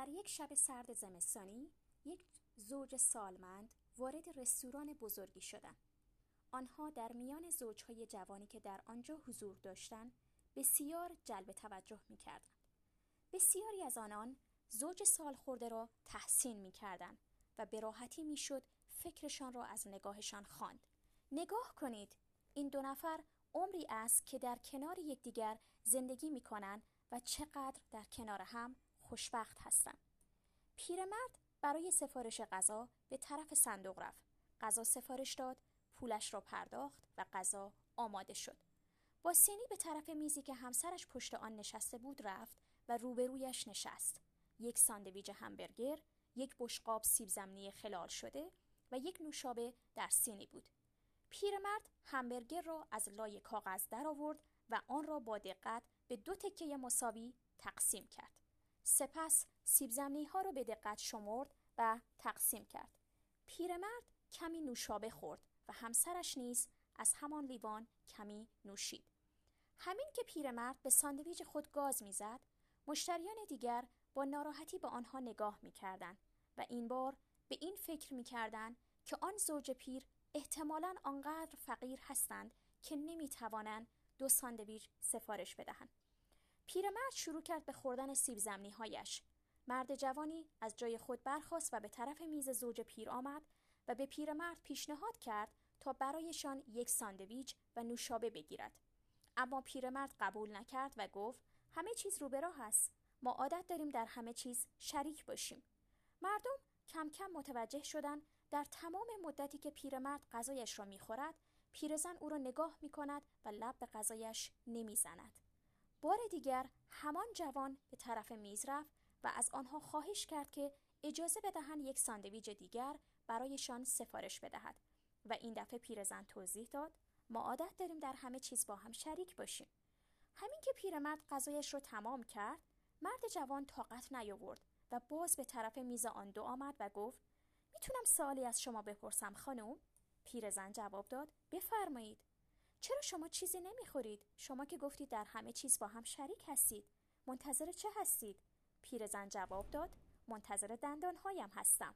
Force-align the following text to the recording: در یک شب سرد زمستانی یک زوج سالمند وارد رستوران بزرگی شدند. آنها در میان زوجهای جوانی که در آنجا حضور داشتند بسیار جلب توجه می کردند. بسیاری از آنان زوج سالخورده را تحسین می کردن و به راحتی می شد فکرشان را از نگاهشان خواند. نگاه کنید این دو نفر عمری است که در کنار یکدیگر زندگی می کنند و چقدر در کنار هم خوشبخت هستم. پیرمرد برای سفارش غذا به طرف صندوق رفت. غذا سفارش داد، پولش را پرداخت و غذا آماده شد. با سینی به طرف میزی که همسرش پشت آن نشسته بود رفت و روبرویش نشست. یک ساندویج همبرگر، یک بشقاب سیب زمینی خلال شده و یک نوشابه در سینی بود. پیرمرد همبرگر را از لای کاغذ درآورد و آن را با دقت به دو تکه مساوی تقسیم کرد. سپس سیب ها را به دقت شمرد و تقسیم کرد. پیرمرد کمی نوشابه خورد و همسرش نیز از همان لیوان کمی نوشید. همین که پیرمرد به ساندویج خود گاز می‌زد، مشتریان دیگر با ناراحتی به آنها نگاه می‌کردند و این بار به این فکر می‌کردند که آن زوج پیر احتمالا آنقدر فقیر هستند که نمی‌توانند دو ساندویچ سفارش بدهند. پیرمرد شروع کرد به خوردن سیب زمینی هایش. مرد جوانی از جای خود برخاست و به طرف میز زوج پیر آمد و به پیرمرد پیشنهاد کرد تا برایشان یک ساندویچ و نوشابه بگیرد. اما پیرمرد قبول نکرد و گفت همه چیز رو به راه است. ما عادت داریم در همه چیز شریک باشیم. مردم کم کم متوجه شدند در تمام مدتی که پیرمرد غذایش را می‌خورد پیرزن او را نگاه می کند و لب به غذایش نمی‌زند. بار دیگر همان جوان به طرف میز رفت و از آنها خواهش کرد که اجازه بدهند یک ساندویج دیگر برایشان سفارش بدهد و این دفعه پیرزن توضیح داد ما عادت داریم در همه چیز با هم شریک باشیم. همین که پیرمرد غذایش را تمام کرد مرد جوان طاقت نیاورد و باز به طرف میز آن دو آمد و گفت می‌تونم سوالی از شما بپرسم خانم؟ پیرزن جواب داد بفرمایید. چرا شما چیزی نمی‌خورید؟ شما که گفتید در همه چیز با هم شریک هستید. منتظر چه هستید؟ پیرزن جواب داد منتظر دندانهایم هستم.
در 0.00 0.08
یک 0.08 0.28
شب 0.28 0.54
سرد 0.54 0.92
زمستانی 0.92 1.72
یک 2.04 2.20
زوج 2.56 2.96
سالمند 2.96 3.70
وارد 3.98 4.38
رستوران 4.38 4.94
بزرگی 4.94 5.40
شدند. 5.40 5.76
آنها 6.50 6.90
در 6.90 7.12
میان 7.12 7.50
زوجهای 7.50 8.06
جوانی 8.06 8.46
که 8.46 8.60
در 8.60 8.80
آنجا 8.86 9.16
حضور 9.26 9.56
داشتند 9.62 10.12
بسیار 10.56 11.16
جلب 11.24 11.52
توجه 11.52 12.00
می 12.08 12.16
کردند. 12.16 12.54
بسیاری 13.32 13.82
از 13.82 13.98
آنان 13.98 14.36
زوج 14.68 15.02
سالخورده 15.02 15.68
را 15.68 15.88
تحسین 16.04 16.60
می 16.60 16.72
کردن 16.72 17.18
و 17.58 17.66
به 17.66 17.80
راحتی 17.80 18.24
می 18.24 18.36
شد 18.36 18.62
فکرشان 18.88 19.52
را 19.52 19.64
از 19.64 19.88
نگاهشان 19.88 20.44
خواند. 20.44 20.80
نگاه 21.32 21.74
کنید 21.76 22.16
این 22.54 22.68
دو 22.68 22.82
نفر 22.82 23.24
عمری 23.54 23.86
است 23.88 24.26
که 24.26 24.38
در 24.38 24.58
کنار 24.58 24.98
یکدیگر 24.98 25.58
زندگی 25.84 26.30
می 26.30 26.40
کنند 26.40 26.82
و 27.12 27.20
چقدر 27.20 27.80
در 27.90 28.04
کنار 28.04 28.42
هم 28.42 28.76
خوشبخت 29.10 29.58
هستم. 29.60 29.98
پیرمرد 30.76 31.38
برای 31.60 31.90
سفارش 31.90 32.40
غذا 32.40 32.88
به 33.08 33.16
طرف 33.16 33.54
صندوق 33.54 33.98
رفت. 33.98 34.26
غذا 34.60 34.84
سفارش 34.84 35.34
داد، 35.34 35.56
پولش 35.94 36.34
را 36.34 36.40
پرداخت 36.40 37.02
و 37.16 37.24
غذا 37.32 37.72
آماده 37.96 38.34
شد. 38.34 38.56
با 39.22 39.32
سینی 39.32 39.66
به 39.70 39.76
طرف 39.76 40.08
میزی 40.08 40.42
که 40.42 40.54
همسرش 40.54 41.06
پشت 41.06 41.34
آن 41.34 41.56
نشسته 41.56 41.98
بود 41.98 42.26
رفت 42.26 42.58
و 42.88 42.96
روبرویش 42.96 43.68
نشست. 43.68 44.20
یک 44.58 44.78
ساندویج 44.78 45.30
همبرگر، 45.34 45.98
یک 46.34 46.54
بشقاب 46.58 47.02
سیب 47.02 47.28
زمینی 47.28 47.70
خلال 47.70 48.08
شده 48.08 48.52
و 48.92 48.98
یک 48.98 49.20
نوشابه 49.20 49.74
در 49.94 50.08
سینی 50.08 50.46
بود. 50.46 50.64
پیرمرد 51.30 51.90
همبرگر 52.04 52.62
را 52.62 52.86
از 52.90 53.08
لای 53.08 53.40
کاغذ 53.40 53.86
درآورد 53.90 54.42
و 54.68 54.80
آن 54.86 55.06
را 55.06 55.18
با 55.18 55.38
دقت 55.38 55.82
به 56.08 56.16
دو 56.16 56.34
تکه 56.34 56.76
مساوی 56.76 57.34
تقسیم 57.58 58.06
کرد. 58.06 58.40
سپس 58.82 59.46
سیب 59.64 59.90
ها 60.28 60.40
را 60.40 60.52
به 60.52 60.64
دقت 60.64 60.98
شمرد 60.98 61.54
و 61.78 62.00
تقسیم 62.18 62.64
کرد. 62.64 62.90
پیرمرد 63.46 64.02
کمی 64.32 64.60
نوشابه 64.60 65.10
خورد 65.10 65.40
و 65.68 65.72
همسرش 65.72 66.38
نیز 66.38 66.68
از 66.96 67.14
همان 67.14 67.44
لیوان 67.44 67.88
کمی 68.08 68.48
نوشید. 68.64 69.04
همین 69.78 70.10
که 70.14 70.22
پیرمرد 70.22 70.82
به 70.82 70.90
ساندویج 70.90 71.42
خود 71.42 71.70
گاز 71.70 72.02
می‌زد، 72.02 72.40
مشتریان 72.86 73.36
دیگر 73.48 73.88
با 74.14 74.24
ناراحتی 74.24 74.78
به 74.78 74.88
آنها 74.88 75.20
نگاه 75.20 75.58
می‌کردند 75.62 76.18
و 76.56 76.66
این 76.68 76.88
بار 76.88 77.16
به 77.48 77.58
این 77.60 77.76
فکر 77.76 78.14
می‌کردند 78.14 78.76
که 79.04 79.16
آن 79.20 79.36
زوج 79.36 79.70
پیر 79.70 80.06
احتمالا 80.34 80.94
آنقدر 81.04 81.56
فقیر 81.58 82.00
هستند 82.02 82.54
که 82.82 82.96
نمی‌توانند 82.96 83.86
دو 84.18 84.28
ساندویچ 84.28 84.88
سفارش 85.00 85.56
بدهند. 85.56 85.90
پیرمرد 86.72 87.12
شروع 87.14 87.42
کرد 87.42 87.64
به 87.64 87.72
خوردن 87.72 88.14
سیب 88.14 88.38
زمینی 88.38 88.70
هایش. 88.70 89.22
مرد 89.66 89.94
جوانی 89.94 90.46
از 90.60 90.76
جای 90.76 90.98
خود 90.98 91.22
برخاست 91.22 91.74
و 91.74 91.80
به 91.80 91.88
طرف 91.88 92.20
میز 92.20 92.50
زوج 92.50 92.80
پیر 92.80 93.10
آمد 93.10 93.42
و 93.88 93.94
به 93.94 94.06
پیرمرد 94.06 94.56
پیشنهاد 94.62 95.18
کرد 95.18 95.52
تا 95.80 95.92
برایشان 95.92 96.62
یک 96.68 96.90
ساندویچ 96.90 97.56
و 97.76 97.82
نوشابه 97.82 98.30
بگیرد. 98.30 98.72
اما 99.36 99.60
پیرمرد 99.60 100.14
قبول 100.20 100.56
نکرد 100.56 100.94
و 100.96 101.08
گفت 101.08 101.40
همه 101.70 101.94
چیز 101.94 102.22
رو 102.22 102.28
به 102.28 102.40
راه 102.40 102.60
است. 102.60 102.92
ما 103.22 103.30
عادت 103.30 103.64
داریم 103.68 103.88
در 103.88 104.04
همه 104.04 104.32
چیز 104.32 104.66
شریک 104.78 105.24
باشیم. 105.24 105.62
مردم 106.22 106.56
کم 106.88 107.10
کم 107.10 107.30
متوجه 107.34 107.82
شدند 107.82 108.26
در 108.50 108.64
تمام 108.64 109.06
مدتی 109.22 109.58
که 109.58 109.70
پیرمرد 109.70 110.26
غذایش 110.32 110.78
را 110.78 110.84
می‌خورد 110.84 111.34
پیرزن 111.72 112.16
او 112.16 112.28
را 112.28 112.36
نگاه 112.36 112.78
می 112.82 112.90
کند 112.90 113.22
و 113.44 113.48
لب 113.48 113.78
به 113.78 113.86
غذایش 113.86 114.52
نمی‌زند. 114.66 115.49
بار 116.00 116.18
دیگر 116.30 116.68
همان 116.90 117.26
جوان 117.34 117.78
به 117.90 117.96
طرف 117.96 118.32
میز 118.32 118.64
رفت 118.68 118.90
و 119.24 119.32
از 119.36 119.50
آنها 119.52 119.80
خواهش 119.80 120.26
کرد 120.26 120.50
که 120.50 120.72
اجازه 121.02 121.40
بدهند 121.40 121.84
یک 121.84 121.98
ساندویج 121.98 122.50
دیگر 122.50 122.98
برایشان 123.26 123.84
سفارش 123.84 124.40
بدهد 124.40 124.74
و 125.26 125.32
این 125.32 125.54
دفعه 125.56 125.78
پیرزن 125.78 126.24
توضیح 126.24 126.68
داد 126.72 126.92
ما 127.30 127.40
عادت 127.40 127.76
داریم 127.78 127.98
در 127.98 128.12
همه 128.12 128.40
چیز 128.40 128.66
با 128.66 128.76
هم 128.76 128.92
شریک 128.92 129.36
باشیم. 129.36 129.66
همین 130.34 130.60
که 130.62 130.72
پیرمرد 130.76 131.20
غذایش 131.30 131.74
را 131.74 131.80
تمام 131.80 132.22
کرد 132.22 132.58
مرد 133.02 133.28
جوان 133.32 133.66
طاقت 133.66 134.12
نیاورد 134.12 134.60
و 134.92 135.00
باز 135.08 135.36
به 135.36 135.44
طرف 135.44 135.78
میز 135.78 136.06
آن 136.06 136.30
دو 136.30 136.42
آمد 136.42 136.74
و 136.80 136.88
گفت 136.88 137.20
می‌تونم 137.74 138.04
سوالی 138.06 138.46
از 138.46 138.62
شما 138.62 138.82
بپرسم 138.82 139.34
خانم؟ 139.34 139.76
پیرزن 140.24 140.72
جواب 140.72 141.08
داد 141.08 141.32
بفرمایید. 141.52 142.18
چرا 142.80 143.00
شما 143.00 143.28
چیزی 143.28 143.60
نمی‌خورید؟ 143.60 144.26
شما 144.36 144.64
که 144.64 144.76
گفتید 144.76 145.08
در 145.08 145.24
همه 145.24 145.52
چیز 145.52 145.78
با 145.78 145.86
هم 145.86 146.04
شریک 146.04 146.44
هستید. 146.46 146.84
منتظر 147.26 147.72
چه 147.72 147.88
هستید؟ 147.96 148.40
پیرزن 148.82 149.28
جواب 149.28 149.70
داد 149.70 149.96
منتظر 150.28 150.76
دندانهایم 150.82 151.48
هستم. 151.48 151.94